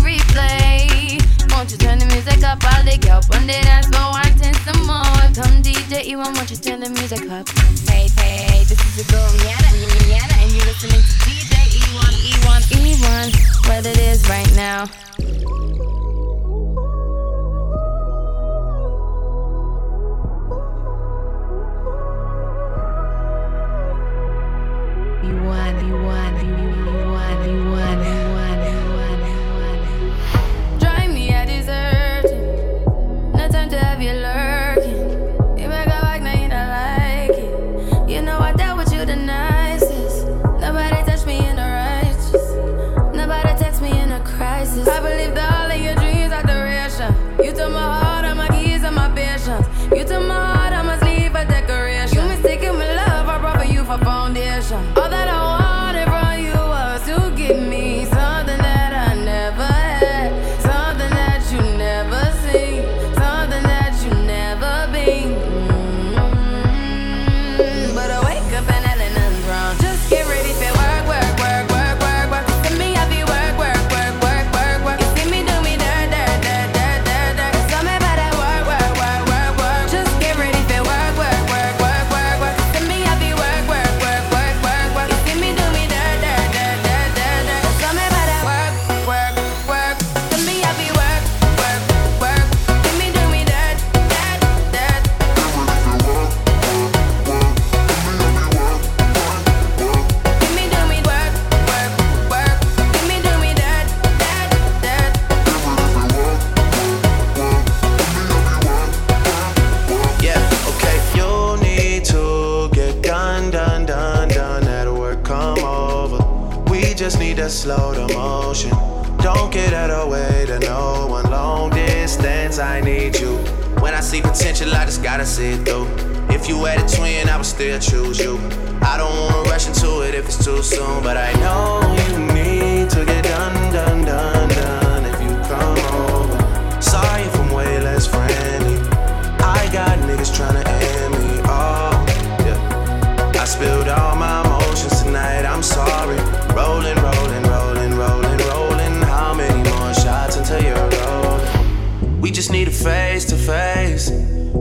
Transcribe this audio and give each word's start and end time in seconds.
replay. 0.00 1.20
Won't 1.52 1.70
you 1.72 1.78
turn 1.78 1.98
the 1.98 2.06
music 2.06 2.42
up? 2.44 2.58
I'll 2.62 2.84
floor, 3.90 4.12
wanting 4.16 4.54
some 4.64 4.86
more. 4.86 5.24
Come 5.36 5.62
DJ, 5.62 6.06
want 6.16 6.50
you 6.50 6.56
turn 6.56 6.80
the 6.80 6.90
music 6.90 7.28
up? 7.30 7.48
Hey, 7.88 8.08
hey, 8.16 8.64
this 8.64 8.80
is 8.80 8.96
your 8.96 9.08
and 10.40 10.50
you're 10.52 10.64
listening 10.64 11.02
to 11.02 11.14
DJ 11.26 11.54
E1, 11.80 12.12
E1, 12.32 12.60
E1. 12.80 13.68
What 13.68 13.86
it 13.86 13.98
is 13.98 14.28
right 14.28 14.50
now. 14.54 15.09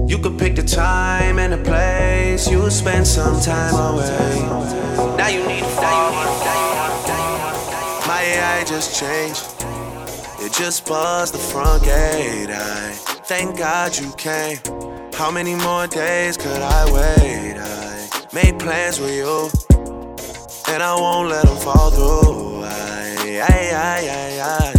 You 0.09 0.17
could 0.17 0.39
pick 0.39 0.55
the 0.55 0.63
time 0.63 1.39
and 1.39 1.53
a 1.53 1.57
place. 1.57 2.49
You 2.49 2.69
spend 2.69 3.07
some 3.07 3.39
time 3.39 3.75
away. 3.75 5.15
Now 5.17 5.27
you 5.27 5.45
need 5.47 5.63
a 5.63 5.75
my 8.07 8.21
AI 8.23 8.63
just 8.65 8.99
changed. 8.99 9.45
It 10.41 10.51
just 10.51 10.87
buzzed 10.87 11.33
the 11.33 11.37
front 11.37 11.83
gate. 11.83 12.49
I 12.49 12.91
Thank 13.25 13.57
God 13.57 13.97
you 13.97 14.11
came. 14.17 14.57
How 15.13 15.29
many 15.29 15.55
more 15.55 15.85
days 15.87 16.37
could 16.37 16.61
I 16.61 16.85
wait? 16.91 17.55
I 17.57 18.09
made 18.33 18.59
plans 18.59 18.99
with 18.99 19.15
you, 19.15 19.49
and 20.73 20.81
I 20.81 20.95
won't 20.95 21.29
let 21.29 21.45
them 21.45 21.57
fall 21.57 21.91
through. 21.91 22.63
I, 22.63 23.41
I, 23.47 23.59
I, 23.75 23.99
I, 24.09 24.75
I. 24.75 24.78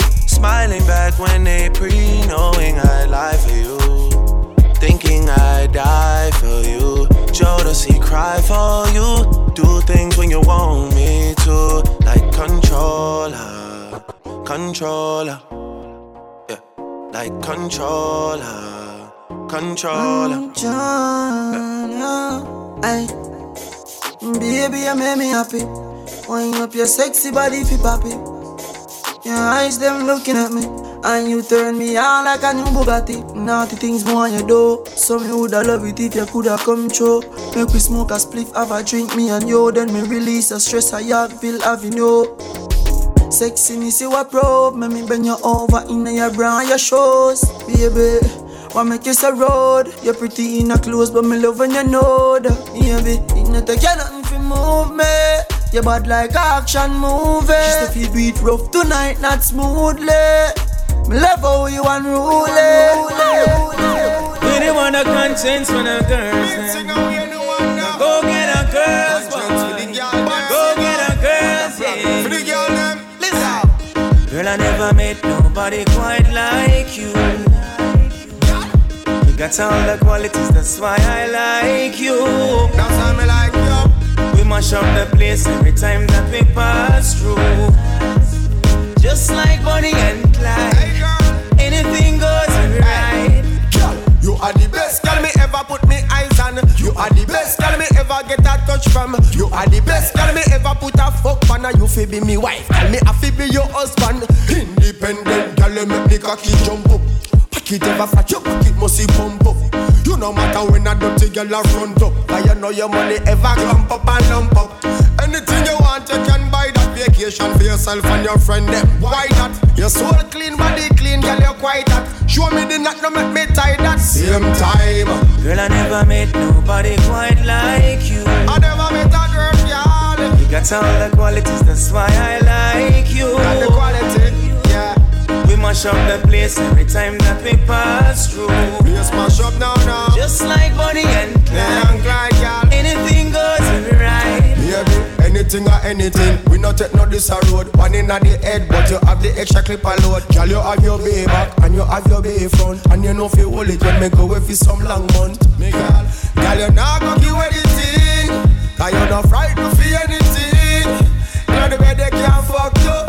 smiling 0.41 0.83
back 0.87 1.19
when 1.19 1.43
they 1.43 1.69
pre 1.69 2.25
knowing 2.25 2.75
I 2.79 3.05
lie 3.05 3.37
for 3.43 3.53
you. 3.63 3.77
Thinking 4.83 5.29
I 5.29 5.67
die 5.67 6.31
for 6.41 6.59
you. 6.67 7.05
Jodeci 7.37 8.01
cry 8.01 8.41
for 8.49 8.89
you. 8.97 9.09
Do 9.53 9.81
things 9.81 10.17
when 10.17 10.31
you 10.31 10.41
want 10.41 10.95
me 10.95 11.35
to, 11.45 11.55
like 12.07 12.25
controller, 12.33 14.03
controller, 14.43 15.39
yeah, 16.49 16.61
like 17.13 17.33
controller, 17.43 19.11
controller. 19.47 20.39
Controller, 20.55 22.25
ay, 22.81 23.05
baby, 24.39 24.79
you 24.87 24.95
make 24.95 25.17
me 25.19 25.27
happy. 25.37 25.63
Wind 26.27 26.55
up 26.55 26.73
your 26.73 26.87
sexy 26.87 27.29
body, 27.29 27.63
fi 27.63 27.77
poppy. 27.77 28.30
Your 29.23 29.37
eyes, 29.37 29.77
them 29.77 30.07
looking 30.07 30.35
at 30.35 30.51
me. 30.51 30.65
And 31.03 31.29
you 31.29 31.43
turn 31.43 31.77
me 31.77 31.95
on 31.95 32.25
like 32.25 32.41
a 32.43 32.53
new 32.53 32.63
Bugatti. 32.63 33.35
Naughty 33.35 33.75
things 33.75 34.03
more 34.03 34.25
on 34.25 34.33
your 34.33 34.47
door. 34.47 34.85
So 34.87 35.19
me 35.19 35.27
woulda 35.29 35.61
love 35.63 35.85
it 35.85 35.99
if 35.99 36.15
you 36.15 36.25
coulda 36.25 36.57
come 36.57 36.89
true. 36.89 37.21
Make 37.55 37.69
we 37.69 37.79
smoke 37.79 38.09
a 38.09 38.15
spliff, 38.15 38.53
have 38.55 38.71
a 38.71 38.83
drink, 38.83 39.15
me 39.15 39.29
and 39.29 39.47
you. 39.47 39.71
Then 39.71 39.93
me 39.93 40.01
release 40.01 40.49
the 40.49 40.59
stress 40.59 40.91
I 40.93 41.03
have, 41.03 41.39
feel 41.39 41.55
you. 41.55 42.35
Sexiness 43.29 44.01
you 44.01 44.15
a 44.15 44.25
probe, 44.25 44.75
make 44.75 44.91
me 44.91 45.05
bend 45.05 45.25
you 45.25 45.37
over 45.43 45.85
in 45.87 46.05
your 46.05 46.31
bra 46.31 46.59
and 46.59 46.69
your 46.69 46.79
shoes, 46.79 47.45
baby. 47.67 48.19
Wanna 48.73 48.89
make 48.89 49.05
you 49.05 49.13
a 49.23 49.35
road? 49.35 49.93
You're 50.01 50.15
pretty 50.15 50.61
in 50.61 50.71
a 50.71 50.79
clothes, 50.79 51.11
but 51.11 51.25
me 51.25 51.37
love 51.37 51.59
when 51.59 51.71
you 51.71 51.83
know 51.83 52.39
that, 52.39 52.65
baby. 52.73 53.21
It 53.39 53.49
not 53.49 53.67
take 53.67 53.83
you 53.83 53.95
nothing 53.95 54.23
to 54.23 54.39
move 54.39 54.95
me. 54.95 55.50
You 55.71 55.81
bad 55.81 56.05
like 56.05 56.35
action 56.35 56.91
movie. 56.95 57.47
She 57.47 57.85
if 57.85 57.93
feel 57.93 58.13
beat 58.13 58.41
rough 58.41 58.71
tonight, 58.71 59.21
not 59.21 59.41
smoothly. 59.41 60.05
Me 61.07 61.15
love 61.17 61.39
how 61.39 61.67
you 61.67 61.81
unruly. 61.81 62.71
We 64.43 64.59
don't 64.59 64.75
want 64.75 64.97
a 64.97 65.03
conscience 65.05 65.71
when 65.71 65.87
a 65.87 66.01
girl's. 66.11 66.51
Go 67.97 68.21
get 68.21 68.49
a 68.51 68.67
girl's 68.69 69.27
boy. 69.31 69.47
Go 70.51 70.75
get 70.75 70.99
a 71.07 71.15
girl's 71.23 71.79
yeah. 71.79 72.27
Girl, 74.29 74.47
I 74.49 74.57
never 74.57 74.93
met 74.93 75.23
nobody 75.23 75.85
quite 75.85 76.29
like 76.33 76.97
you. 76.97 77.13
You 79.25 79.37
got 79.37 79.57
all 79.57 79.87
the 79.87 79.97
qualities, 80.01 80.49
that's 80.51 80.79
why 80.81 80.97
I 80.99 81.27
like 81.27 81.97
you. 81.97 82.25
That's 82.75 82.97
why 82.97 83.13
me 83.17 83.25
like 83.25 83.53
you 83.53 83.80
mash 84.51 84.73
up 84.73 84.83
the 84.99 85.15
place 85.15 85.47
every 85.47 85.71
time 85.71 86.05
that 86.07 86.29
we 86.29 86.43
pass 86.53 87.15
through. 87.15 87.39
Just 88.99 89.31
like 89.31 89.63
Bonnie 89.63 89.95
and 89.95 90.21
Clyde, 90.35 90.99
anything 91.57 92.19
goes 92.19 92.53
right. 92.83 93.39
Girl, 93.71 93.95
you 94.19 94.33
are 94.43 94.51
the 94.51 94.67
best 94.67 95.03
girl 95.03 95.21
me 95.23 95.29
ever 95.39 95.63
put 95.63 95.87
me 95.87 96.03
eyes 96.11 96.37
on. 96.41 96.55
You 96.75 96.91
are 96.99 97.09
the 97.15 97.23
best 97.31 97.61
girl 97.61 97.79
me 97.79 97.87
ever 97.95 98.19
get 98.27 98.43
a 98.43 98.59
touch 98.67 98.89
from. 98.89 99.15
You 99.31 99.47
are 99.55 99.67
the 99.71 99.79
best 99.85 100.13
girl 100.15 100.33
me 100.35 100.41
ever 100.51 100.75
put 100.75 100.99
a 100.99 101.07
fuck 101.23 101.49
on. 101.49 101.63
You 101.79 101.87
fi 101.87 102.05
be 102.05 102.19
me 102.19 102.35
wife, 102.35 102.69
and 102.75 102.91
me 102.91 102.99
a 103.07 103.13
fi 103.13 103.31
be 103.31 103.45
your 103.55 103.67
husband. 103.71 104.27
Independent 104.51 105.55
girl, 105.55 105.85
me 105.87 105.95
make 106.11 106.27
a 106.27 106.35
key 106.35 106.51
jump 106.65 106.91
up. 106.91 106.99
Pack 107.51 107.71
it 107.71 107.83
ever 107.87 108.05
fat, 108.05 108.27
pack 108.27 108.67
it 108.67 108.75
must 108.75 109.07
pump 109.15 109.47
up. 109.47 109.70
You 110.11 110.17
no 110.17 110.33
matter 110.33 110.69
when 110.69 110.85
a 110.85 110.93
dirty 110.93 111.29
girl 111.29 111.53
a 111.55 111.63
front 111.69 112.03
up, 112.03 112.11
I 112.29 112.43
you 112.43 112.55
know 112.59 112.69
your 112.69 112.89
money 112.89 113.15
ever 113.25 113.55
clump 113.55 113.89
up 113.91 114.05
and 114.05 114.29
lump 114.29 114.57
up. 114.57 114.83
Anything 115.23 115.63
you 115.63 115.77
want, 115.79 116.03
you 116.09 116.19
can 116.27 116.51
buy 116.51 116.69
that 116.75 116.91
vacation 116.99 117.47
for 117.55 117.63
yourself 117.63 118.03
and 118.03 118.25
your 118.25 118.37
friend. 118.37 118.67
Them. 118.67 118.85
Why 118.99 119.27
not? 119.39 119.55
Your 119.77 119.87
soul 119.87 120.11
clean, 120.29 120.57
body 120.57 120.89
clean, 120.99 121.21
girl, 121.21 121.39
you 121.39 121.53
quiet. 121.63 121.87
hot. 121.87 122.03
Show 122.29 122.51
me 122.51 122.65
the 122.65 122.77
knot, 122.79 123.01
no 123.01 123.09
make 123.09 123.31
me 123.31 123.55
tie 123.55 123.77
that 123.77 124.01
same 124.01 124.43
time. 124.59 125.07
Girl, 125.43 125.59
I 125.59 125.69
never 125.69 126.05
met 126.05 126.35
nobody 126.35 126.97
quite 127.07 127.39
like 127.47 128.03
you. 128.11 128.23
I 128.27 128.59
never 128.59 128.91
met 128.91 129.07
a 129.07 129.23
girl, 129.31 129.55
girl. 129.63 130.39
You 130.39 130.47
got 130.51 130.67
all 130.73 130.83
the 130.99 131.15
qualities, 131.15 131.61
that's 131.63 131.89
why 131.89 132.11
I 132.11 132.43
like 132.43 133.15
you. 133.15 133.31
Got 133.31 133.59
the 133.63 133.67
qualities 133.71 134.10
mash 135.61 135.85
up 135.85 135.93
the 136.09 136.27
place 136.27 136.57
every 136.57 136.85
time 136.85 137.17
that 137.19 137.41
we 137.43 137.55
pass 137.65 138.33
through. 138.33 138.47
Place 138.83 139.11
mash 139.11 139.39
up 139.39 139.53
now, 139.59 139.75
now. 139.85 140.09
Just 140.15 140.41
like 140.43 140.75
Bonnie 140.75 141.05
and 141.05 141.33
Clyde. 141.45 142.01
Clyde 142.01 142.33
yeah, 142.41 142.61
girl. 142.63 142.73
Anything 142.73 143.31
goes 143.31 143.59
when 143.59 143.83
we 143.85 143.91
ride. 143.91 144.55
Baby, 144.57 144.97
anything 145.23 145.67
or 145.67 145.79
anything. 145.83 146.39
We 146.49 146.57
not 146.57 146.77
take 146.77 146.93
no 146.93 147.05
this 147.05 147.29
a 147.29 147.39
road. 147.51 147.75
One 147.77 147.93
in 147.93 148.09
at 148.09 148.21
the 148.21 148.37
head, 148.39 148.67
but 148.67 148.89
you 148.89 148.97
have 149.05 149.21
the 149.21 149.31
extra 149.37 149.61
clip 149.61 149.83
load. 149.83 150.27
Girl, 150.33 150.47
you 150.47 150.59
have 150.59 150.83
your 150.83 150.97
bay 150.97 151.25
back 151.25 151.55
and 151.61 151.75
you 151.75 151.83
have 151.85 152.05
your 152.07 152.21
bay 152.21 152.47
front. 152.47 152.85
And 152.87 153.03
you 153.03 153.13
know 153.13 153.29
fi 153.29 153.41
hold 153.41 153.69
it 153.69 153.81
when 153.81 153.99
me 154.01 154.09
go 154.09 154.23
away 154.23 154.39
fi 154.39 154.53
some 154.53 154.83
long 154.83 155.05
month. 155.13 155.37
Me 155.59 155.71
girl, 155.71 156.05
girl, 156.35 156.57
you 156.59 156.71
not 156.71 157.01
gonna 157.01 157.21
give 157.21 157.35
anything 157.35 158.29
'cause 158.77 158.93
you 158.93 159.05
not 159.09 159.29
frightened 159.29 159.77
for 159.77 159.83
anything. 160.03 160.87
You 161.47 161.69
the 161.69 161.77
way 161.79 161.93
they 161.93 162.09
can't 162.09 162.45
fuck 162.45 162.75
you. 162.83 163.00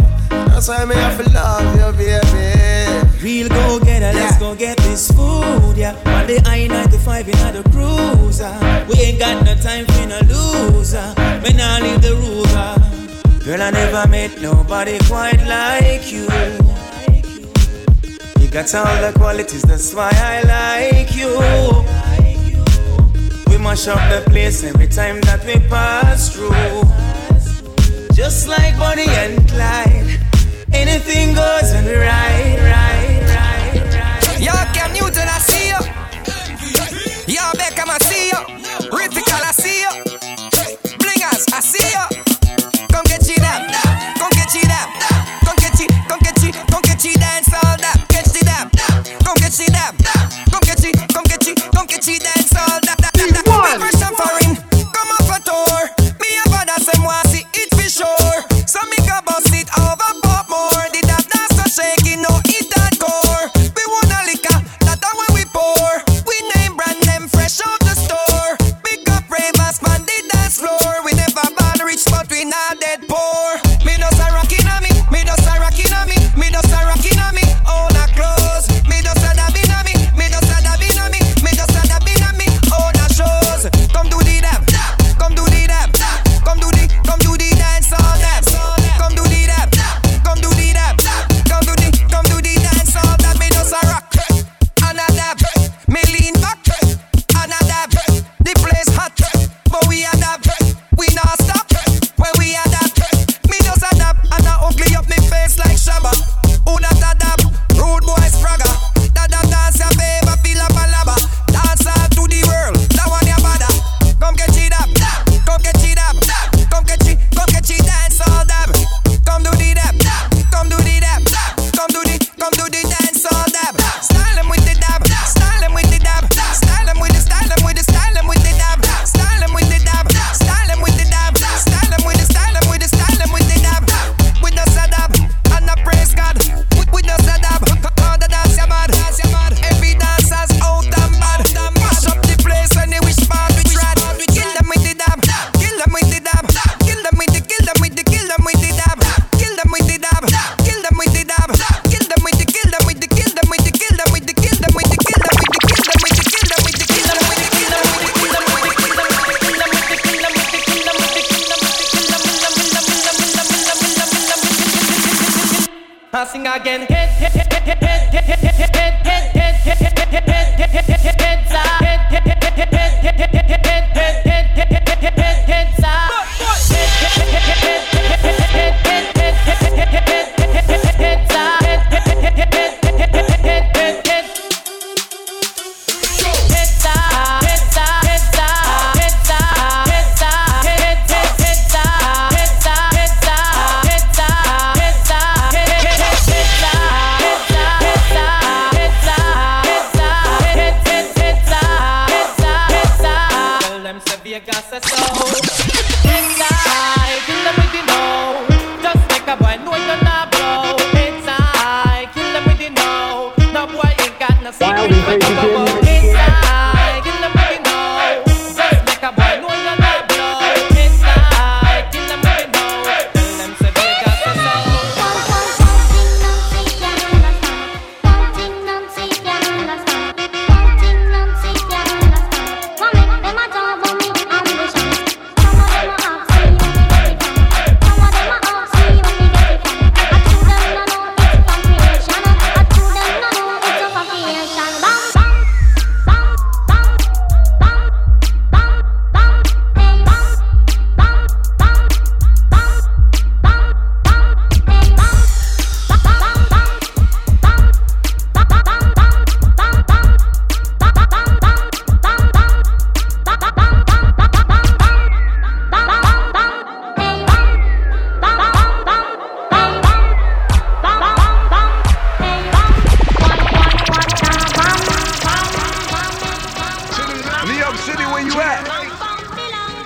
That's 0.62 0.78
why 0.78 0.84
me 0.84 0.94
have 0.94 1.20
to 1.20 1.28
love 1.32 1.74
you, 1.74 1.98
baby. 1.98 3.20
Real 3.20 3.48
go 3.48 3.80
getter, 3.80 4.06
yeah. 4.06 4.12
let's 4.12 4.38
go 4.38 4.54
get 4.54 4.76
this 4.76 5.10
food, 5.10 5.76
yeah. 5.76 5.96
On 6.06 6.24
the 6.28 6.40
I 6.46 6.68
95 6.68 7.28
in 7.30 7.54
the 7.54 7.68
cruiser. 7.68 8.54
We 8.86 8.94
ain't 9.02 9.18
got 9.18 9.44
no 9.44 9.56
time 9.56 9.86
for 9.86 10.06
no 10.06 10.20
loser. 10.20 11.14
Me 11.42 11.52
nah 11.54 11.78
leave 11.78 12.00
the 12.00 12.14
ruler. 12.14 12.78
Girl, 13.44 13.60
I 13.60 13.70
never 13.72 14.08
met 14.08 14.40
nobody 14.40 15.00
quite 15.08 15.42
like 15.48 16.12
you. 16.12 16.28
You 18.40 18.48
got 18.48 18.72
all 18.72 19.02
the 19.02 19.12
qualities, 19.18 19.62
that's 19.62 19.92
why 19.92 20.12
I 20.14 20.42
like 20.46 21.16
you. 21.16 21.26
We 23.50 23.58
mash 23.58 23.88
up 23.88 23.98
the 24.14 24.30
place 24.30 24.62
every 24.62 24.86
time 24.86 25.20
that 25.22 25.44
we 25.44 25.58
pass 25.68 26.32
through. 26.32 26.52
Just 28.14 28.46
like 28.46 28.78
Bonnie 28.78 29.08
and 29.08 29.48
Clyde. 29.48 30.21
Anything 30.74 31.34
goes 31.34 31.72
and 31.72 31.86
right, 31.86 32.56
right, 32.58 33.20
right, 33.28 33.94
right. 33.94 34.40
Yo, 34.40 34.52
Cam 34.74 34.92
Newton, 34.92 35.28
I 35.28 35.38
see 35.38 35.68
you. 35.68 35.80
Yo, 37.34 37.42
Beckham, 37.58 37.88
I 37.88 37.98
see 38.08 38.28
you. 38.28 38.40
Ritical, 38.90 39.42
I 39.42 39.52
see 39.52 39.80
you. 39.82 39.92
Blingers, 40.98 41.52
I 41.52 41.60
see 41.60 41.88
you. 41.88 42.04
Come 42.90 43.04
get 43.04 43.26
you 43.28 43.36
them, 43.36 43.62
come 44.18 44.30
get 44.32 44.54
you 44.54 44.62
them, 44.62 44.88
come 45.44 45.56
get 45.56 45.78
you, 45.80 45.88
come 46.08 46.18
get 46.20 46.42
you, 46.42 46.52
come 46.52 46.82
get 46.82 47.04
you 47.04 47.14
dance 47.14 47.52
all 47.54 47.76
them, 47.76 48.06
catch 48.08 48.32
them, 48.32 48.70
come 49.24 49.36
get 49.36 49.58
you 49.58 49.66
them, 49.66 49.96
come 50.50 50.60
get 50.62 50.82
you, 50.84 50.92
come 51.12 51.24
get 51.24 51.46
you, 51.46 51.54
come 51.72 51.86
get 51.86 52.06
you 52.06 52.18
dance. 52.18 52.41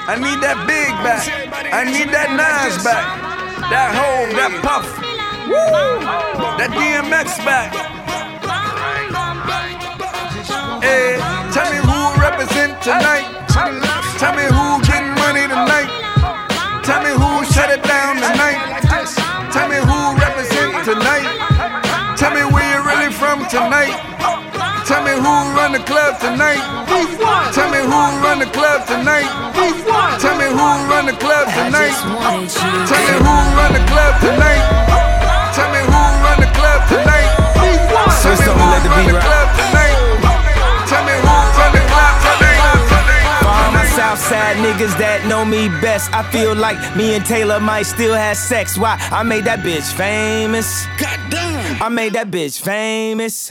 I 0.07 0.15
need 0.15 0.39
that 0.39 0.55
big 0.71 0.95
back. 1.03 1.27
I 1.75 1.83
need 1.83 2.15
that 2.15 2.31
Nas 2.39 2.79
back. 2.87 3.03
That 3.75 3.91
home, 3.91 4.31
that 4.39 4.55
puff. 4.63 4.87
Woo! 5.51 5.99
That 6.63 6.71
DMX 6.71 7.43
back. 7.43 7.75
Hey, 10.79 11.19
tell 11.51 11.67
me 11.75 11.83
who 11.83 11.99
represent 12.23 12.79
tonight. 12.87 13.27
Tell 14.23 14.31
me 14.31 14.47
who 14.47 14.79
getting 14.87 15.11
money 15.19 15.51
tonight. 15.51 15.91
Tell 16.87 17.03
me 17.03 17.11
who 17.11 17.43
shut 17.51 17.75
it 17.75 17.83
down 17.83 18.23
tonight. 18.23 18.63
Tell 19.51 19.67
me 19.67 19.83
who 19.83 19.99
represent 20.23 20.87
tonight. 20.87 21.27
Tell 22.15 22.31
me 22.31 22.47
where 22.47 22.63
you 22.63 22.81
really 22.87 23.11
from 23.11 23.43
tonight. 23.51 23.99
Tell 24.87 25.03
me 25.03 25.19
who 25.19 25.35
run 25.59 25.73
the 25.75 25.83
club 25.83 26.15
tonight. 26.23 26.63
Me 28.07 28.07
who 28.13 28.23
run 28.23 28.39
the 28.39 28.47
club 28.47 28.87
tonight. 28.87 29.27
Tell 30.21 30.37
me 30.39 30.45
who 30.47 30.67
run 30.87 31.07
the 31.07 31.13
club 31.19 31.49
tonight. 31.51 31.91
Tell 32.87 32.95
me 33.03 33.19
who 33.19 33.35
run 33.59 33.73
the 33.73 33.81
club 33.91 34.15
tonight. 34.23 34.63
Tell 35.55 35.69
me 35.73 35.79
who 35.83 36.03
run 36.23 36.39
the 36.41 36.47
club 36.55 36.87
tonight. 36.87 37.29
Tell 40.87 41.03
me 41.03 41.15
who 41.19 41.35
run 41.59 41.73
the 41.75 41.83
club 41.91 42.15
tonight. 42.23 42.63
All 43.43 43.73
my 43.73 43.83
South 43.97 44.21
Side 44.21 44.59
niggas 44.59 44.95
that 44.99 45.27
know 45.27 45.45
me 45.45 45.69
best. 45.81 46.13
I 46.13 46.23
feel 46.31 46.55
like 46.55 46.79
me 46.97 47.15
and 47.15 47.25
Taylor 47.25 47.59
might 47.59 47.87
still 47.87 48.15
have 48.15 48.37
sex. 48.37 48.79
Why? 48.79 48.97
I 49.11 49.25
made 49.25 49.47
that 49.47 49.59
bitch 49.61 49.93
famous. 49.93 50.87
Goddamn. 50.99 51.83
I 51.83 51.89
made 51.89 52.13
that 52.13 52.31
bitch 52.31 52.61
famous. 52.61 53.51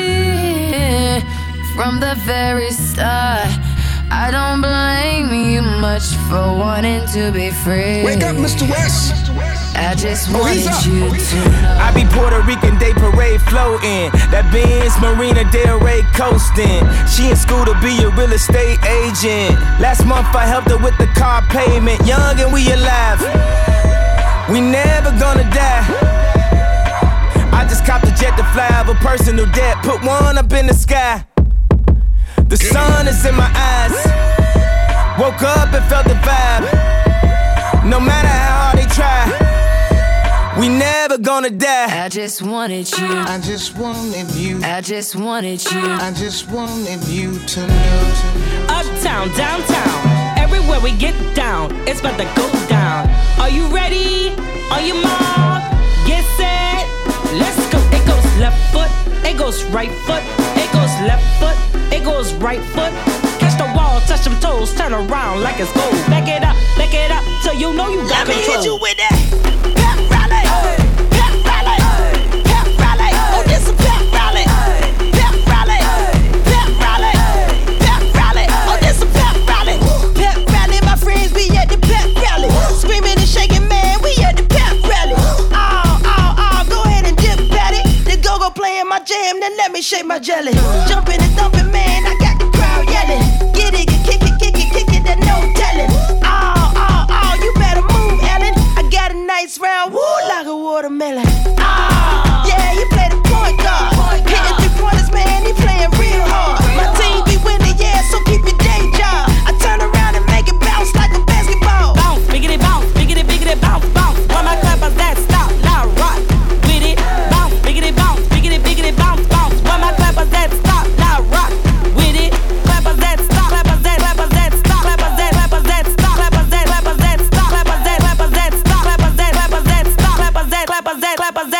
from 1.81 1.99
the 1.99 2.13
very 2.27 2.69
start. 2.69 3.49
I 4.13 4.29
don't 4.29 4.61
blame 4.61 5.33
you 5.33 5.63
much 5.81 6.13
for 6.29 6.45
wanting 6.55 7.01
to 7.17 7.31
be 7.31 7.49
free. 7.49 8.03
Wake 8.05 8.21
up, 8.21 8.35
Mr. 8.35 8.69
West. 8.69 9.31
I 9.75 9.95
just 9.95 10.29
Oh, 10.29 10.41
wanted 10.45 10.57
he's 10.61 10.67
up. 10.67 10.85
you 10.85 11.09
to 11.09 11.35
know. 11.63 11.81
I 11.81 11.89
be 11.95 12.05
Puerto 12.13 12.39
Rican 12.41 12.77
Day 12.77 12.93
Parade 12.93 13.41
floating. 13.49 14.11
That 14.29 14.45
Benz 14.53 14.93
Marina 15.01 15.41
Del 15.49 15.79
Rey 15.79 16.03
coasting. 16.13 16.85
She 17.09 17.31
in 17.31 17.35
school 17.35 17.65
to 17.65 17.73
be 17.81 17.97
a 18.05 18.09
real 18.13 18.31
estate 18.31 18.77
agent. 18.85 19.57
Last 19.81 20.05
month 20.05 20.29
I 20.37 20.45
helped 20.45 20.69
her 20.69 20.77
with 20.77 20.95
the 20.99 21.07
car 21.17 21.41
payment. 21.49 22.05
Young 22.05 22.37
and 22.39 22.53
we 22.53 22.61
alive. 22.77 23.17
We 24.53 24.61
never 24.61 25.09
gonna 25.17 25.49
die. 25.49 25.81
I 27.57 27.65
just 27.67 27.85
copped 27.87 28.05
a 28.05 28.13
jet 28.13 28.37
to 28.37 28.43
fly 28.53 28.69
over 28.85 28.93
personal 29.01 29.47
debt. 29.47 29.77
Put 29.81 30.03
one 30.05 30.37
up 30.37 30.53
in 30.53 30.67
the 30.67 30.75
sky. 30.75 31.25
The 32.51 32.57
sun 32.57 33.07
is 33.07 33.25
in 33.25 33.33
my 33.35 33.49
eyes. 33.55 33.95
Woke 35.17 35.41
up 35.41 35.73
and 35.73 35.85
felt 35.85 36.05
the 36.05 36.15
vibe. 36.15 36.67
No 37.85 37.97
matter 37.97 38.27
how 38.27 38.71
hard 38.71 38.77
they 38.77 38.87
try, 38.91 40.59
we 40.59 40.67
never 40.67 41.17
gonna 41.17 41.49
die. 41.49 42.03
I 42.03 42.09
just 42.09 42.41
wanted 42.41 42.91
you. 42.91 43.07
I 43.07 43.39
just 43.41 43.77
wanted 43.77 44.35
you. 44.35 44.59
I 44.63 44.81
just 44.81 45.15
wanted 45.15 45.63
you. 45.71 45.79
I 45.79 46.11
just 46.13 46.51
wanted 46.51 47.01
you 47.07 47.39
to 47.39 47.67
know. 47.67 48.67
Uptown, 48.67 49.29
downtown, 49.37 50.37
everywhere 50.37 50.81
we 50.81 50.91
get 50.97 51.15
down, 51.33 51.71
it's 51.87 52.01
about 52.01 52.17
to 52.17 52.25
go 52.35 52.51
down. 52.67 53.09
Are 53.39 53.49
you 53.49 53.65
ready? 53.67 54.31
On 54.75 54.85
your 54.85 55.01
mark, 55.01 55.63
get 56.05 56.25
set, 56.35 56.83
let's 57.31 57.63
go. 57.71 57.79
It 57.95 58.05
goes 58.05 58.25
left 58.43 58.59
foot, 58.73 58.91
it 59.25 59.37
goes 59.37 59.63
right 59.71 59.91
foot, 60.03 60.23
it 60.59 60.69
goes 60.73 60.91
left 61.07 61.23
foot, 61.39 61.55
it 61.55 61.70
goes 62.03 62.33
right 62.35 62.61
foot. 62.61 62.91
Catch 63.39 63.57
the 63.57 63.71
wall, 63.75 63.99
touch 64.01 64.23
them 64.23 64.39
toes, 64.39 64.73
turn 64.73 64.93
around 64.93 65.41
like 65.41 65.59
it's 65.59 65.71
gold. 65.73 65.93
Back 66.07 66.27
it 66.27 66.43
up, 66.43 66.55
back 66.77 66.93
it 66.93 67.11
up, 67.11 67.23
so 67.41 67.51
you 67.51 67.73
know 67.73 67.89
you 67.89 68.01
got 68.09 68.27
Let 68.27 68.29
me 68.29 68.33
control. 68.35 68.55
hit 68.57 68.65
you 68.65 68.75
with 68.81 68.97
that. 68.97 69.15
Pep 69.75 69.97
rally. 70.09 70.77
Pep 70.77 70.80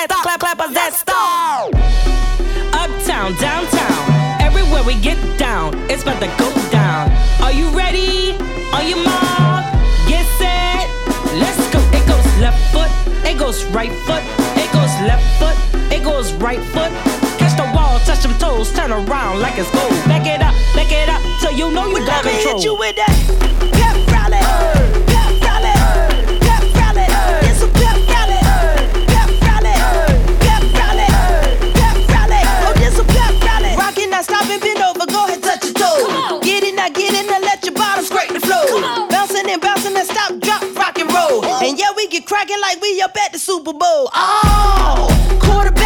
that, 0.07 0.23
clap, 0.23 0.39
clappers 0.39 0.73
that 0.73 0.93
stop. 0.93 1.69
Uptown, 2.73 3.35
downtown, 3.37 4.41
everywhere 4.41 4.83
we 4.83 4.95
get 5.01 5.17
down, 5.37 5.77
it's 5.89 6.03
about 6.03 6.19
to 6.21 6.29
go 6.41 6.49
down. 6.71 7.11
Are 7.43 7.51
you 7.51 7.69
ready? 7.69 8.33
On 8.73 8.87
your 8.87 9.03
mark, 9.03 9.67
get 10.07 10.25
set, 10.39 10.87
let's 11.37 11.59
go. 11.69 11.79
It 11.93 12.07
goes 12.07 12.25
left 12.39 12.57
foot, 12.71 12.89
it 13.27 13.37
goes 13.37 13.65
right 13.75 13.91
foot, 14.07 14.23
it 14.57 14.71
goes 14.73 14.93
left 15.05 15.27
foot, 15.37 15.57
it 15.91 16.03
goes 16.03 16.33
right 16.33 16.63
foot. 16.71 16.89
Catch 17.37 17.57
the 17.57 17.67
wall, 17.75 17.99
touch 18.07 18.23
them 18.23 18.33
toes, 18.39 18.71
turn 18.73 18.91
around 18.91 19.39
like 19.39 19.59
it's 19.59 19.69
gold. 19.71 19.91
Back 20.07 20.25
it 20.25 20.41
up, 20.41 20.55
back 20.73 20.89
it 20.89 21.09
up, 21.09 21.21
till 21.41 21.51
you 21.51 21.69
know 21.71 21.85
you 21.85 21.99
got 22.05 22.23
let 22.23 22.25
me 22.25 22.31
control. 22.41 22.55
hit 22.55 22.63
you 22.63 22.75
with 22.79 22.95
that 22.95 23.15
pep 23.75 23.97
rally, 24.09 24.41
yeah, 41.81 41.91
we 41.97 42.07
get 42.07 42.27
cracking 42.27 42.61
like 42.61 42.79
we 42.79 43.01
up 43.01 43.17
at 43.17 43.31
the 43.33 43.39
Super 43.39 43.73
Bowl. 43.73 44.09
Oh, 44.13 45.39
quarterback 45.41 45.80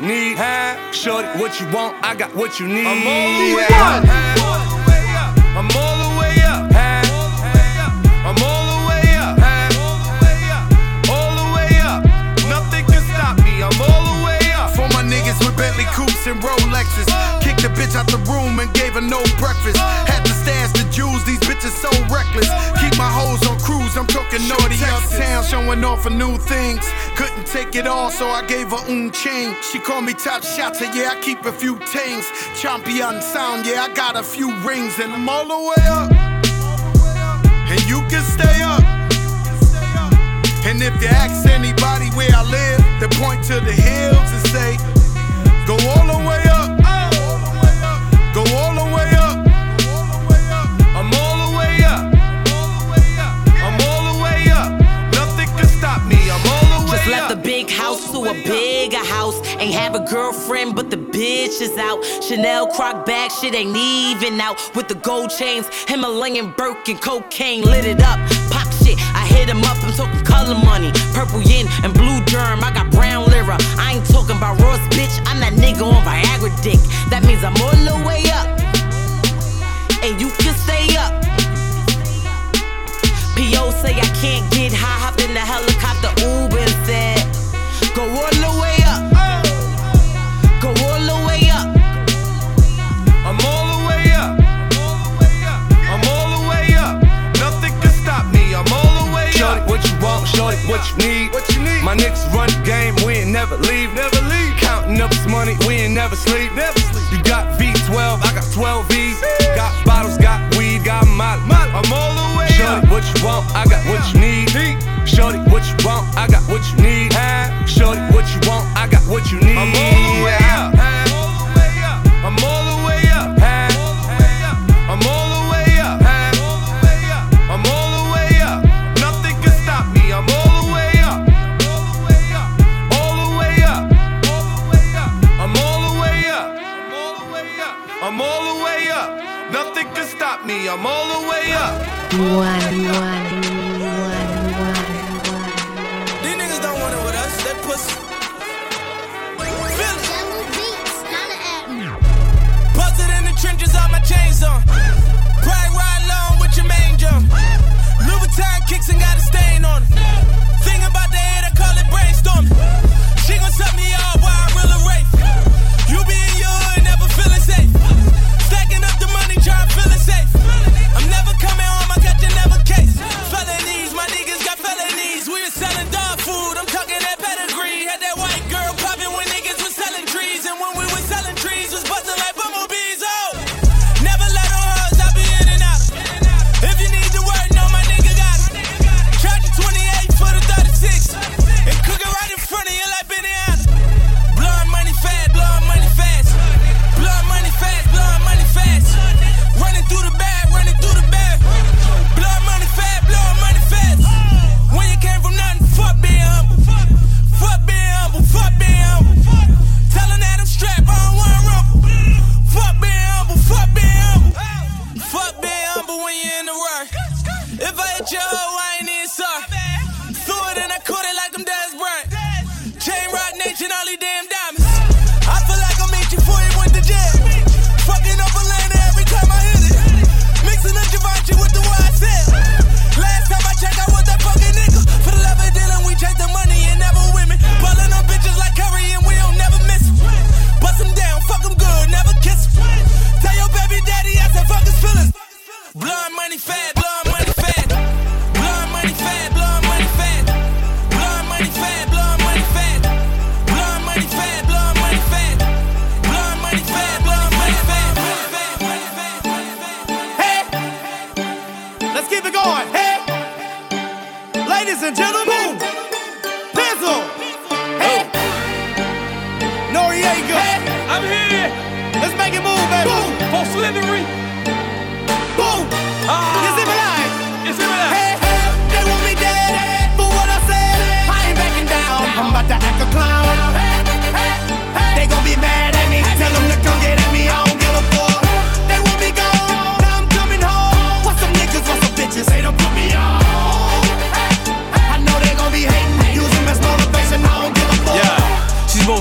you 0.00 0.06
need. 0.06 0.36
Shorty, 0.92 1.28
what 1.38 1.60
you 1.60 1.66
want? 1.70 1.96
I 2.02 2.14
got 2.14 2.34
what 2.34 2.60
you 2.60 2.66
need. 2.66 2.86
I'm 2.86 3.06
all 3.06 3.50
the 3.50 3.56
way 3.56 3.66
up. 3.70 5.38
I'm 5.56 5.76
all 5.76 5.87
showing 25.48 25.82
off 25.82 26.02
for 26.02 26.10
new 26.10 26.36
things. 26.36 26.84
Couldn't 27.16 27.46
take 27.46 27.74
it 27.74 27.86
all, 27.86 28.10
so 28.10 28.26
I 28.28 28.46
gave 28.46 28.70
her 28.70 28.84
un 28.88 29.10
chain. 29.10 29.56
She 29.62 29.78
called 29.78 30.04
me 30.04 30.12
top 30.12 30.42
shotter, 30.42 30.84
yeah, 30.94 31.14
I 31.16 31.20
keep 31.22 31.44
a 31.46 31.52
few 31.52 31.78
things. 31.78 32.30
Champion 32.54 33.22
sound, 33.22 33.66
yeah, 33.66 33.86
I 33.88 33.94
got 33.94 34.16
a 34.16 34.22
few 34.22 34.54
rings, 34.60 34.98
and 34.98 35.12
I'm 35.12 35.28
all 35.28 35.46
the 35.46 35.60
way 35.70 35.84
up. 35.88 36.10
And 37.70 37.80
you 37.88 38.00
can 38.10 38.22
stay 38.36 38.60
up. 38.62 38.84
And 40.66 40.82
if 40.82 41.00
you 41.00 41.08
ask 41.08 41.48
anybody 41.48 42.10
where 42.10 42.30
I 42.34 42.42
live, 42.44 42.80
they 43.00 43.08
point 43.16 43.42
to 43.44 43.54
the 43.60 43.72
hills 43.72 44.30
and 44.36 44.46
say, 44.48 44.76
Go 45.66 45.74
all 45.90 46.06
the 46.06 46.28
way 46.28 46.42
up. 46.42 46.47
Left 57.08 57.30
the 57.30 57.36
big 57.36 57.70
house 57.70 58.10
to 58.12 58.18
a 58.24 58.34
bigger 58.44 59.04
house. 59.04 59.36
Ain't 59.58 59.74
have 59.74 59.94
a 59.94 60.00
girlfriend, 60.00 60.74
but 60.74 60.90
the 60.90 60.96
bitch 60.96 61.60
is 61.60 61.76
out. 61.78 62.04
Chanel 62.22 62.66
croc 62.68 63.06
bag, 63.06 63.30
shit 63.30 63.54
ain't 63.54 63.76
even 63.76 64.40
out. 64.40 64.56
With 64.74 64.88
the 64.88 64.94
gold 64.94 65.30
chains, 65.30 65.66
Himalayan 65.88 66.52
Birkin, 66.56 66.98
cocaine 66.98 67.62
lit 67.62 67.84
it 67.84 68.02
up. 68.02 68.18
Pop 68.50 68.70
shit, 68.80 68.98
I 69.14 69.26
hit 69.26 69.48
him 69.48 69.62
up. 69.64 69.76
I'm 69.82 69.92
talking 69.92 70.24
color 70.24 70.54
money, 70.64 70.92
purple 71.14 71.40
yin 71.42 71.66
and 71.82 71.92
blue 71.94 72.22
germ. 72.26 72.62
I 72.62 72.70
got 72.72 72.90
brown 72.90 73.28
lira. 73.30 73.56
I 73.78 73.94
ain't 73.96 74.06
talking 74.06 74.36
about 74.36 74.60
Ross, 74.60 74.80
bitch. 74.94 75.14
I'm 75.26 75.40
that 75.40 75.54
nigga 75.54 75.82
on 75.82 76.02
Viagra 76.04 76.52
dick. 76.62 76.80
That 77.10 77.24
means 77.24 77.42
I'm 77.42 77.56
all 77.56 77.78
the 77.88 77.96
way 78.06 78.22
up, 78.38 78.46
and 80.04 80.20
you 80.20 80.30
can 80.38 80.54
stay 80.54 80.96
up. 80.96 81.12
P.O. 83.36 83.70
say 83.70 83.94
I 83.94 84.10
can't 84.18 84.50
get 84.52 84.72
high, 84.72 84.98
hop 84.98 85.20
in 85.20 85.32
the 85.32 85.38
helicopter, 85.38 86.10
Uber 86.26 86.67
Go 87.98 88.04
all 88.04 88.30
the 88.30 88.52
way 88.62 88.78
up. 88.86 89.02
Go 90.62 90.68
all 90.86 91.02
the 91.02 91.18
way 91.26 91.50
up. 91.50 91.66
I'm 93.26 93.34
all 93.42 93.66
the 93.74 93.88
way 93.90 94.14
up. 94.14 94.38
I'm 95.90 96.06
all 96.06 96.30
the 96.38 96.46
way 96.46 96.78
up. 96.78 97.02
Nothing 97.42 97.74
can 97.82 97.90
stop 97.90 98.30
me. 98.32 98.54
I'm 98.54 98.70
all 98.70 98.94
the 99.02 99.10
way 99.12 99.26
up. 99.30 99.34
Shorty, 99.34 99.62
what 99.66 99.82
you 99.82 99.98
want? 99.98 100.28
Shorty, 100.28 100.58
what 100.70 100.86
you 100.86 100.96
need? 101.02 101.32
What 101.32 101.42
you 101.50 101.58
need? 101.58 101.82
My 101.82 101.96
niggas 101.96 102.32
run 102.32 102.46
the 102.46 102.62
game, 102.62 102.94
we 103.04 103.14
ain't 103.14 103.32
never 103.32 103.56
leave. 103.56 103.92
Never 103.94 104.22
leave. 104.30 104.54
Counting 104.58 105.00
up 105.00 105.12
some 105.14 105.32
money, 105.32 105.56
we 105.66 105.82
ain't 105.82 105.94
never 105.94 106.14
sleep. 106.14 106.54
Never 106.54 106.78
sleep. 106.78 107.10
You 107.10 107.20
got 107.24 107.58
V12, 107.58 108.22
I 108.22 108.32
got 108.32 108.46
12 108.52 108.88
V's. 108.90 109.20
Got 109.56 109.74
bottles, 109.84 110.18
got 110.18 110.38
weed, 110.54 110.84
got 110.84 111.04
molly. 111.08 111.42
I'm 111.50 111.92
all 111.92 112.14
the 112.14 112.38
way 112.38 112.46
up. 112.62 112.86
Shorty, 112.86 112.86
what 112.94 113.02
you 113.10 113.26
want? 113.26 113.50
I 113.56 113.66
got 113.66 113.82
what 113.90 114.06
you 114.14 114.20
need. 114.20 114.38
Shorty, 115.08 115.38
what 115.50 115.57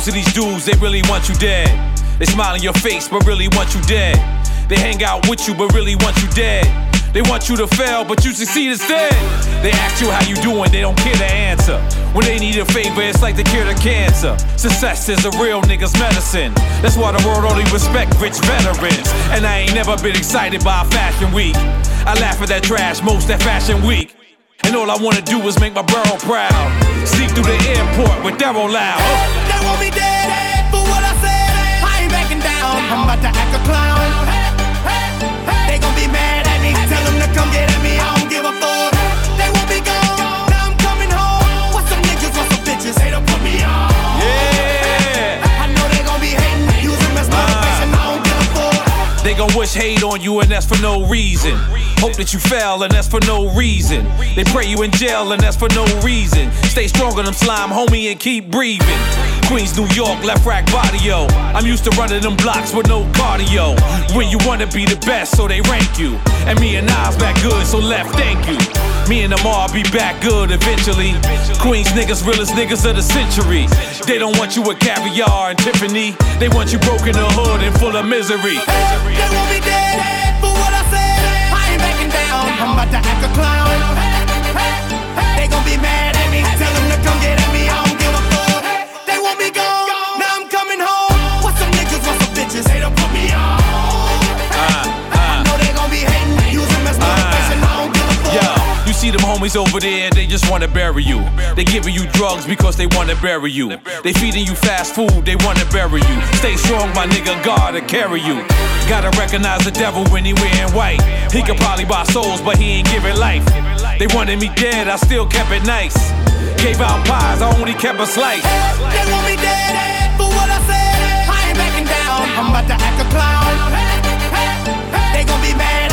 most 0.08 0.16
of 0.16 0.26
these 0.26 0.34
dudes, 0.34 0.66
they 0.66 0.78
really 0.80 1.02
want 1.10 1.28
you 1.28 1.36
dead. 1.36 1.68
They 2.18 2.26
smile 2.26 2.56
in 2.56 2.62
your 2.62 2.74
face, 2.74 3.10
but 3.10 3.26
really 3.26 3.50
want 3.50 3.76
you 3.76 3.82
dead. 3.82 4.16
They 4.70 4.78
hang 4.78 5.04
out 5.04 5.28
with 5.28 5.48
you, 5.48 5.54
but 5.54 5.74
really 5.74 5.96
want 5.96 6.16
you 6.22 6.30
dead. 6.30 6.64
They 7.14 7.22
want 7.24 7.50
you 7.50 7.58
to 7.58 7.68
fail, 7.68 8.06
but 8.06 8.24
you 8.24 8.32
succeed 8.32 8.72
instead. 8.72 9.12
They 9.62 9.72
ask 9.72 10.02
you 10.02 10.10
how 10.10 10.24
you 10.24 10.36
doing, 10.36 10.72
they 10.72 10.80
don't 10.80 10.98
care 10.98 11.16
to 11.16 11.26
answer. 11.26 11.78
When 12.14 12.24
they 12.26 12.40
need 12.40 12.58
a 12.58 12.66
favor, 12.66 13.02
it's 13.02 13.22
like 13.22 13.36
the 13.36 13.44
cure 13.44 13.66
to 13.66 13.76
cancer. 13.76 14.38
Success 14.56 15.10
is 15.10 15.26
a 15.26 15.32
real 15.32 15.62
nigga's 15.64 15.94
medicine. 16.00 16.54
That's 16.82 16.96
why 16.96 17.12
the 17.12 17.28
world 17.28 17.44
only 17.44 17.70
respect 17.74 18.16
rich 18.22 18.40
veterans. 18.48 19.10
And 19.36 19.46
I 19.46 19.60
ain't 19.60 19.74
never 19.74 19.98
been 19.98 20.16
excited 20.16 20.64
by 20.64 20.84
a 20.84 20.86
fashion 20.86 21.34
week. 21.34 21.56
I 22.08 22.14
laugh 22.22 22.42
at 22.42 22.48
that 22.48 22.64
trash 22.64 23.02
most 23.02 23.30
at 23.30 23.42
fashion 23.42 23.86
week. 23.86 24.16
And 24.64 24.74
all 24.76 24.90
I 24.90 24.98
wanna 25.02 25.22
do 25.22 25.42
is 25.48 25.60
make 25.60 25.74
my 25.74 25.82
borough 25.82 26.18
proud. 26.20 26.87
Sneak 27.08 27.32
through 27.32 27.48
the 27.48 27.60
airport 27.72 28.24
with 28.24 28.36
Daryl 28.36 28.68
loud. 28.68 29.00
They 29.48 29.60
want 29.66 29.80
me 29.80 29.90
dead 29.90 30.28
eh, 30.28 30.70
for 30.72 30.84
what 30.92 31.04
I 31.04 31.14
said. 31.24 31.54
Eh. 31.56 31.90
I 31.92 31.94
ain't 32.04 32.12
backing 32.12 32.44
down. 32.44 32.76
I'm 32.92 33.04
about 33.08 33.22
to 33.24 33.32
act 33.32 33.52
a 33.56 33.62
clown. 33.64 33.98
They 35.68 35.80
gon' 35.80 35.96
be 35.96 36.08
mad 36.12 36.46
at 36.48 36.60
me. 36.62 36.76
Tell 36.92 37.04
them 37.08 37.18
to 37.24 37.28
come 37.34 37.50
get 37.52 37.72
at 37.72 37.82
me. 37.82 38.17
Gon' 49.38 49.56
wish 49.56 49.76
hate 49.76 50.02
on 50.02 50.20
you, 50.20 50.40
and 50.40 50.50
that's 50.50 50.66
for 50.66 50.82
no 50.82 51.06
reason. 51.08 51.56
Hope 52.00 52.16
that 52.16 52.34
you 52.34 52.40
fail, 52.40 52.82
and 52.82 52.92
that's 52.92 53.08
for 53.08 53.20
no 53.28 53.54
reason. 53.54 54.04
They 54.36 54.44
pray 54.46 54.66
you 54.66 54.82
in 54.82 54.90
jail, 54.90 55.32
and 55.32 55.40
that's 55.40 55.56
for 55.56 55.70
no 55.70 55.86
reason. 56.02 56.52
Stay 56.64 56.88
strong 56.88 57.20
on 57.20 57.26
them 57.26 57.36
slime, 57.36 57.70
homie, 57.70 58.10
and 58.10 58.20
keep 58.20 58.50
breathing. 58.50 59.00
Queens, 59.46 59.78
New 59.78 59.86
York, 59.94 60.20
Lefrak 60.26 60.66
yo. 61.06 61.28
I'm 61.54 61.68
used 61.68 61.84
to 61.84 61.92
running 61.92 62.22
them 62.22 62.36
blocks 62.36 62.74
with 62.74 62.88
no 62.88 63.04
cardio. 63.14 63.78
When 64.16 64.28
you 64.28 64.40
wanna 64.42 64.66
be 64.68 64.86
the 64.86 64.98
best, 65.06 65.38
so 65.38 65.48
they 65.48 65.62
rank 65.62 66.00
you. 66.00 66.16
And 66.48 66.60
me 66.60 66.76
and 66.78 66.88
Nas 66.88 67.16
back 67.18 67.40
good, 67.44 67.66
so 67.68 67.78
left, 67.78 68.16
thank 68.16 68.40
you. 68.48 68.87
Me 69.08 69.24
and 69.24 69.32
them 69.32 69.46
all 69.46 69.72
be 69.72 69.84
back 69.84 70.22
good 70.22 70.52
eventually. 70.52 71.14
Queens 71.60 71.88
niggas, 71.96 72.26
realest 72.28 72.54
niggas 72.54 72.84
of 72.90 72.96
the 72.98 73.02
century. 73.02 73.66
They 74.06 74.18
don't 74.18 74.38
want 74.38 74.56
you 74.58 74.62
with 74.62 74.80
caviar 74.80 75.52
and 75.52 75.60
Tiffany. 75.60 76.12
They 76.40 76.50
want 76.50 76.74
you 76.74 76.80
broke 76.80 77.08
in 77.08 77.14
the 77.14 77.28
hood 77.32 77.64
and 77.64 77.74
full 77.80 77.96
of 77.96 78.06
misery. 78.06 78.60
They 78.60 79.30
want 79.32 79.50
me 79.50 79.60
dead 79.62 79.98
over 99.58 99.80
there, 99.80 100.10
they 100.12 100.28
just 100.28 100.50
wanna 100.50 100.68
bury 100.68 101.04
you. 101.04 101.26
They 101.56 101.64
giving 101.64 101.94
you 101.94 102.06
drugs 102.12 102.46
because 102.46 102.78
they 102.78 102.88
wanna 102.88 103.16
bury 103.16 103.52
you. 103.52 103.76
They 104.04 104.14
feeding 104.14 104.46
you 104.46 104.54
fast 104.54 104.94
food, 104.94 105.26
they 105.26 105.36
wanna 105.38 105.66
bury 105.74 106.02
you. 106.02 106.18
Stay 106.38 106.56
strong, 106.56 106.94
my 106.94 107.08
nigga, 107.08 107.34
God 107.44 107.72
to 107.72 107.82
carry 107.82 108.22
you. 108.22 108.46
Gotta 108.88 109.10
recognize 109.18 109.66
the 109.66 109.72
devil 109.72 110.06
when 110.14 110.24
he 110.24 110.34
wearing 110.34 110.72
white. 110.74 111.02
He 111.32 111.42
could 111.42 111.58
probably 111.58 111.86
buy 111.86 112.04
souls, 112.04 112.42
but 112.42 112.58
he 112.58 112.80
ain't 112.80 112.90
giving 112.90 113.18
life. 113.18 113.46
They 114.00 114.08
wanted 114.14 114.40
me 114.40 114.50
dead, 114.56 114.88
I 114.88 114.96
still 114.96 115.26
kept 115.26 115.52
it 115.52 115.66
nice. 115.66 115.98
Gave 116.62 116.80
out 116.80 117.06
pies, 117.08 117.42
I 117.42 117.50
only 117.60 117.74
kept 117.74 118.00
a 118.00 118.06
slice. 118.06 118.44
They 118.44 119.06
want 119.12 119.26
me 119.26 119.36
dead 119.42 119.74
eh, 119.74 120.18
for 120.18 120.30
what 120.30 120.50
I 120.50 120.60
said. 120.70 121.00
Eh. 121.02 121.34
I 121.34 121.50
ain't 121.50 121.58
backing 121.58 121.88
down. 121.90 122.22
I'm 122.38 122.50
about 122.54 122.68
to 122.70 122.78
act 122.78 123.02
a 123.02 123.08
clown. 123.10 123.58
They 125.14 125.24
gon' 125.26 125.42
be 125.42 125.54
mad 125.58 125.87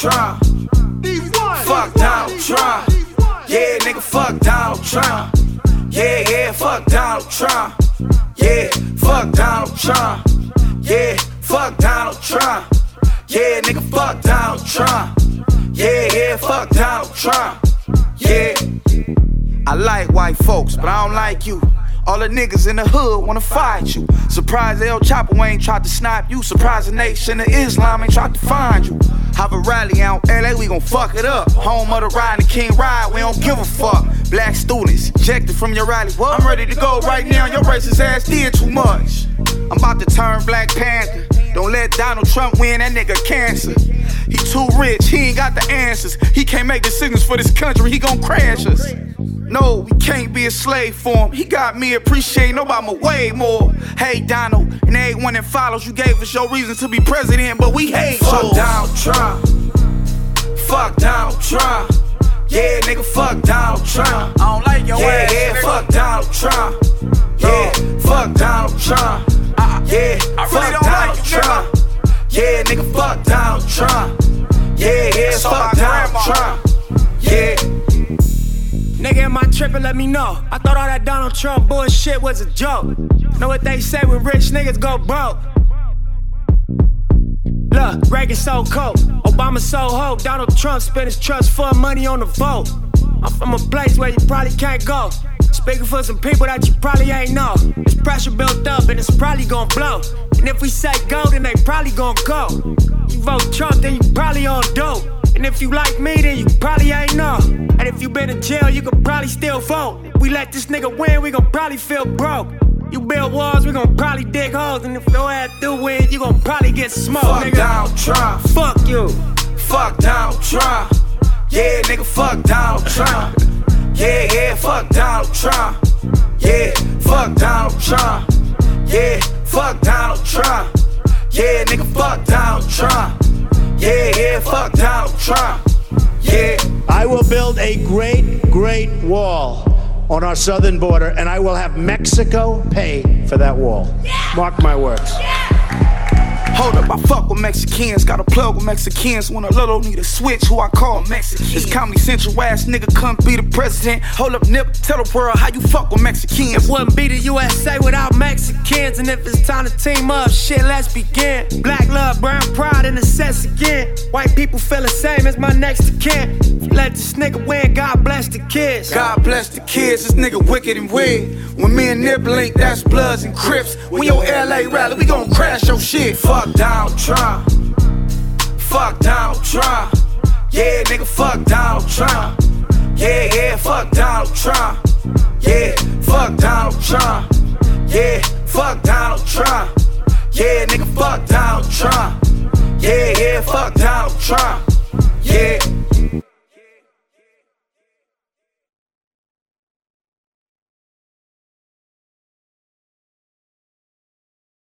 Trump. 0.00 0.42
Fuck 1.66 1.92
Donald 1.92 2.40
Trump. 2.40 2.88
Yeah, 3.46 3.76
nigga, 3.80 4.00
fuck 4.00 4.40
Donald 4.40 4.82
Trump. 4.82 5.34
Yeah, 5.90 6.24
yeah, 6.26 6.52
fuck 6.52 6.86
Donald 6.86 7.30
Trump. 7.30 7.74
Yeah, 8.36 8.70
fuck 8.96 9.30
Donald 9.32 9.76
Trump. 9.76 10.26
Yeah, 10.80 11.16
fuck 11.42 11.76
Donald 11.76 12.22
Trump. 12.22 12.66
Yeah, 13.28 13.60
nigga, 13.60 13.82
fuck 13.90 14.22
Donald 14.22 14.66
Trump. 14.66 15.20
Yeah, 15.74 16.08
yeah, 16.14 16.36
fuck 16.38 16.70
Donald 16.70 17.14
Trump. 17.14 17.62
Yeah. 18.16 18.54
I 19.66 19.74
like 19.74 20.10
white 20.14 20.38
folks, 20.38 20.76
but 20.76 20.86
I 20.86 21.04
don't 21.04 21.14
like 21.14 21.46
you. 21.46 21.60
All 22.06 22.18
the 22.18 22.28
niggas 22.28 22.68
in 22.68 22.76
the 22.76 22.86
hood 22.86 23.26
wanna 23.26 23.40
fight 23.40 23.94
you. 23.94 24.06
Surprised 24.28 24.82
El 24.82 25.00
Chapo 25.00 25.46
ain't 25.46 25.62
tried 25.62 25.84
to 25.84 25.90
snipe 25.90 26.30
you. 26.30 26.42
Surprise 26.42 26.86
the 26.86 26.92
nation 26.92 27.40
of 27.40 27.46
Islam 27.48 28.02
ain't 28.02 28.12
tried 28.12 28.34
to 28.34 28.40
find 28.40 28.86
you. 28.86 28.98
Have 29.36 29.52
a 29.52 29.58
rally 29.60 30.02
out 30.02 30.28
LA, 30.28 30.54
we 30.54 30.66
gon' 30.66 30.80
fuck 30.80 31.14
it 31.14 31.24
up. 31.24 31.50
Home 31.52 31.92
of 31.92 32.00
the 32.00 32.16
Rodney 32.16 32.44
King 32.44 32.74
Ride, 32.76 33.10
we 33.14 33.20
don't 33.20 33.40
give 33.40 33.58
a 33.58 33.64
fuck. 33.64 34.06
Black 34.30 34.54
students 34.54 35.10
ejected 35.10 35.56
from 35.56 35.72
your 35.72 35.86
rally. 35.86 36.12
What? 36.12 36.40
I'm 36.40 36.46
ready 36.46 36.66
to 36.66 36.74
go 36.74 37.00
right 37.00 37.26
now. 37.26 37.46
Your 37.46 37.62
racist 37.62 38.00
ass 38.00 38.24
did 38.24 38.54
too 38.54 38.70
much. 38.70 39.26
I'm 39.38 39.78
about 39.78 39.98
to 40.00 40.06
turn 40.06 40.44
Black 40.44 40.68
Panther. 40.68 41.26
Don't 41.54 41.72
let 41.72 41.92
Donald 41.92 42.28
Trump 42.28 42.58
win, 42.60 42.80
that 42.80 42.92
nigga 42.92 43.16
cancer. 43.24 43.72
He 44.30 44.36
too 44.36 44.66
rich, 44.78 45.08
he 45.08 45.28
ain't 45.28 45.36
got 45.36 45.54
the 45.54 45.72
answers. 45.72 46.14
He 46.34 46.44
can't 46.44 46.66
make 46.66 46.82
decisions 46.82 47.24
for 47.24 47.36
this 47.36 47.50
country, 47.50 47.90
he 47.90 47.98
gon' 47.98 48.22
crash 48.22 48.66
us. 48.66 48.92
No, 49.50 49.84
we 49.90 49.98
can't 49.98 50.32
be 50.32 50.46
a 50.46 50.50
slave 50.50 50.94
for 50.94 51.26
him. 51.26 51.32
He 51.32 51.44
got 51.44 51.76
me 51.76 51.94
appreciating 51.94 52.54
Obama 52.54 52.98
way 53.00 53.32
more. 53.32 53.72
Hey, 53.98 54.20
Donald, 54.20 54.72
and 54.86 54.96
everyone 54.96 55.34
that 55.34 55.44
follows, 55.44 55.84
you 55.84 55.92
gave 55.92 56.22
us 56.22 56.32
your 56.32 56.48
reason 56.50 56.76
to 56.76 56.88
be 56.88 57.00
president, 57.00 57.58
but 57.58 57.74
we 57.74 57.90
hate 57.90 58.20
Fuck. 58.20 58.54
Donald 58.54 58.96
Trump. 58.96 59.44
Fuck 60.68 60.94
Donald 60.96 61.40
Trump. 61.42 61.90
Yeah, 62.48 62.80
nigga, 62.82 63.04
fuck 63.04 63.42
Donald 63.42 63.84
Trump. 63.84 64.40
I 64.40 64.54
don't 64.54 64.66
like 64.66 64.86
your 64.86 65.00
yeah, 65.00 65.06
ass. 65.06 65.32
Yeah, 65.32 65.54
yeah, 65.54 65.60
fuck 65.62 65.88
Donald 65.88 66.32
Trump. 66.32 66.82
Yeah, 67.38 67.98
fuck 67.98 68.34
Donald 68.34 68.80
Trump. 68.80 69.28
Uh, 69.58 69.84
yeah, 69.86 70.18
I 70.38 70.44
really 70.44 70.48
fuck 70.48 70.72
don't 70.72 70.82
Donald 70.82 71.08
like 71.08 71.18
you, 71.18 71.40
Trump. 71.40 71.76
Yeah, 72.30 72.62
nigga, 72.62 72.92
fuck 72.94 73.24
Donald 73.24 73.68
Trump. 73.68 74.20
Yeah, 74.78 75.10
yeah, 75.16 75.38
fuck 75.38 75.76
Donald 75.76 76.24
Trump. 76.24 76.66
Yeah. 77.20 77.79
Nigga, 79.00 79.22
am 79.22 79.38
I 79.38 79.44
tripping? 79.44 79.82
Let 79.82 79.96
me 79.96 80.06
know. 80.06 80.44
I 80.50 80.58
thought 80.58 80.76
all 80.76 80.86
that 80.86 81.06
Donald 81.06 81.34
Trump 81.34 81.68
bullshit 81.68 82.20
was 82.20 82.42
a 82.42 82.50
joke. 82.50 82.98
Know 83.38 83.48
what 83.48 83.62
they 83.62 83.80
say 83.80 84.00
when 84.04 84.22
rich 84.22 84.50
niggas 84.50 84.78
go 84.78 84.98
broke? 84.98 85.38
Look, 87.72 88.10
Reagan 88.10 88.36
so 88.36 88.62
cold, 88.64 88.98
Obama 89.24 89.58
so 89.58 89.78
ho. 89.78 90.16
Donald 90.16 90.54
Trump 90.54 90.82
spent 90.82 91.06
his 91.06 91.18
trust 91.18 91.50
fund 91.50 91.78
money 91.78 92.06
on 92.06 92.20
the 92.20 92.26
vote. 92.26 92.68
I'm 93.22 93.32
from 93.32 93.54
a 93.54 93.58
place 93.58 93.96
where 93.96 94.10
you 94.10 94.18
probably 94.26 94.54
can't 94.54 94.84
go. 94.84 95.08
Speaking 95.50 95.86
for 95.86 96.02
some 96.02 96.18
people 96.18 96.44
that 96.44 96.68
you 96.68 96.74
probably 96.74 97.10
ain't 97.10 97.32
know. 97.32 97.54
There's 97.56 97.94
pressure 97.94 98.30
built 98.30 98.66
up 98.66 98.86
and 98.90 98.98
it's 99.00 99.10
probably 99.16 99.46
gonna 99.46 99.74
blow. 99.74 100.02
And 100.36 100.46
if 100.46 100.60
we 100.60 100.68
say 100.68 100.92
go, 101.08 101.24
then 101.24 101.42
they 101.42 101.54
probably 101.64 101.92
gonna 101.92 102.20
go. 102.26 102.48
You 103.08 103.18
vote 103.20 103.50
Trump, 103.50 103.76
then 103.76 103.94
you 103.94 104.12
probably 104.12 104.46
on 104.46 104.62
dope. 104.74 105.19
And 105.40 105.46
if 105.46 105.62
you 105.62 105.70
like 105.70 105.98
me, 105.98 106.16
then 106.16 106.36
you 106.36 106.44
probably 106.60 106.90
ain't 106.92 107.16
know. 107.16 107.38
And 107.40 107.84
if 107.84 108.02
you 108.02 108.10
been 108.10 108.28
in 108.28 108.42
jail, 108.42 108.68
you 108.68 108.82
could 108.82 109.02
probably 109.02 109.26
still 109.26 109.58
vote. 109.58 110.12
We 110.20 110.28
let 110.28 110.52
this 110.52 110.66
nigga 110.66 110.94
win, 110.94 111.22
we 111.22 111.30
gon' 111.30 111.50
probably 111.50 111.78
feel 111.78 112.04
broke. 112.04 112.48
You 112.90 113.00
build 113.00 113.32
walls, 113.32 113.64
we 113.64 113.72
gon' 113.72 113.96
probably 113.96 114.24
dig 114.24 114.52
holes. 114.52 114.84
And 114.84 114.94
if 114.94 115.08
your 115.08 115.32
ass 115.32 115.48
do 115.62 115.82
win, 115.82 116.10
you 116.10 116.18
gon' 116.18 116.42
probably 116.42 116.72
get 116.72 116.90
smoked, 116.90 117.24
Fuck 117.24 117.44
nigga. 117.44 117.56
Donald 117.56 117.96
Trump. 117.96 118.42
Fuck 118.48 118.86
you. 118.86 119.08
Fuck 119.56 119.96
Donald 119.96 120.42
Trump. 120.42 120.92
Yeah, 121.48 121.80
nigga, 121.84 122.04
fuck 122.04 122.42
Donald 122.42 122.86
Trump. 122.86 123.34
Yeah, 123.94 124.30
yeah, 124.30 124.54
fuck 124.56 124.90
Donald 124.90 125.32
Trump. 125.32 125.78
Yeah, 126.40 126.70
fuck 127.00 127.34
Donald 127.36 127.80
Trump. 127.80 128.30
Yeah, 128.86 129.20
fuck 129.46 129.80
Donald 129.80 130.22
Trump. 130.22 130.76
Yeah, 131.30 131.64
nigga, 131.64 131.86
fuck 131.94 132.26
Donald 132.26 132.68
Trump. 132.68 133.29
Yeah, 133.80 134.12
yeah, 134.14 134.40
fuck 134.40 134.72
Donald 134.72 135.18
Trump. 135.18 135.66
Yeah. 136.20 136.58
I 136.88 137.06
will 137.06 137.26
build 137.28 137.58
a 137.58 137.82
great, 137.86 138.42
great 138.50 138.90
wall 139.02 139.64
on 140.10 140.22
our 140.22 140.36
southern 140.36 140.78
border, 140.78 141.14
and 141.16 141.28
I 141.28 141.38
will 141.38 141.54
have 141.54 141.78
Mexico 141.78 142.62
pay 142.70 143.24
for 143.26 143.38
that 143.38 143.56
wall. 143.56 143.86
Mark 144.36 144.62
my 144.62 144.76
words. 144.76 145.10
Hold 146.60 146.76
up, 146.76 146.90
I 146.90 147.00
fuck 147.08 147.30
with 147.30 147.40
Mexicans. 147.40 148.04
Got 148.04 148.20
a 148.20 148.24
plug 148.24 148.54
with 148.54 148.66
Mexicans. 148.66 149.30
When 149.30 149.44
a 149.44 149.50
little 149.50 149.80
need 149.80 149.98
a 149.98 150.04
switch, 150.04 150.42
who 150.42 150.60
I 150.60 150.68
call 150.68 151.02
Mexican. 151.06 151.46
This 151.46 151.64
Comedy 151.64 151.98
Central 151.98 152.38
ass 152.42 152.66
nigga 152.66 152.94
come 152.94 153.16
be 153.24 153.34
the 153.34 153.42
president. 153.44 154.02
Hold 154.02 154.34
up, 154.34 154.46
Nip, 154.46 154.70
tell 154.74 155.02
the 155.02 155.10
world 155.14 155.38
how 155.38 155.48
you 155.48 155.62
fuck 155.62 155.90
with 155.90 156.02
Mexicans. 156.02 156.68
It 156.68 156.70
wouldn't 156.70 156.94
be 156.94 157.08
the 157.08 157.16
USA 157.16 157.78
without 157.78 158.14
Mexicans. 158.14 158.98
And 158.98 159.08
if 159.08 159.26
it's 159.26 159.40
time 159.46 159.64
to 159.64 159.74
team 159.74 160.10
up, 160.10 160.30
shit, 160.30 160.60
let's 160.60 160.92
begin. 160.92 161.46
Black 161.62 161.88
love, 161.88 162.20
brown 162.20 162.42
pride, 162.54 162.84
and 162.84 162.98
the 162.98 163.06
sense 163.06 163.46
again. 163.46 163.96
White 164.10 164.36
people 164.36 164.58
feel 164.58 164.82
the 164.82 164.88
same 164.88 165.26
as 165.26 165.38
my 165.38 165.54
next 165.54 165.88
of 165.88 165.98
kin. 165.98 166.38
Let 166.68 166.92
this 166.92 167.14
nigga 167.14 167.44
win, 167.46 167.72
God 167.72 168.04
bless 168.04 168.28
the 168.28 168.38
kids. 168.50 168.92
God 168.92 169.24
bless 169.24 169.48
the 169.48 169.60
kids, 169.62 170.06
this 170.06 170.12
nigga 170.12 170.46
wicked 170.46 170.76
and 170.76 170.90
weird. 170.90 171.56
When 171.56 171.74
me 171.74 171.88
and 171.88 172.02
Nip 172.02 172.22
link, 172.22 172.54
that's 172.54 172.82
Bloods 172.82 173.24
and 173.24 173.34
Crips. 173.34 173.76
When 173.90 174.02
your 174.02 174.22
LA 174.24 174.68
rally, 174.70 174.96
we 174.96 175.06
gon' 175.06 175.30
crash 175.30 175.66
your 175.66 175.80
shit. 175.80 176.16
Fuck 176.16 176.49
Donald 176.54 176.98
Trump. 176.98 177.48
Fuck 178.58 178.98
Donald 179.00 179.44
Trump. 179.44 179.94
Yeah, 180.50 180.82
nigga, 180.84 181.06
fuck 181.06 181.44
Donald 181.44 181.88
Trump. 181.88 182.40
Yeah, 182.96 183.34
yeah, 183.34 183.56
fuck 183.56 183.90
Donald 183.90 184.34
Trump. 184.34 184.78
Yeah, 185.40 185.74
fuck 186.02 186.36
Donald 186.36 186.82
Trump. 186.82 187.32
Yeah, 187.88 188.20
fuck 188.46 188.82
Donald 188.82 189.26
Trump. 189.26 189.70
Yeah, 190.32 190.66
nigga, 190.66 190.86
fuck 190.94 191.26
Donald 191.26 191.70
Trump. 191.70 192.24
Yeah, 192.82 193.12
yeah, 193.18 193.40
fuck 193.40 193.74
Donald 193.74 194.18
Trump. 194.20 194.64
Yeah. 195.22 195.58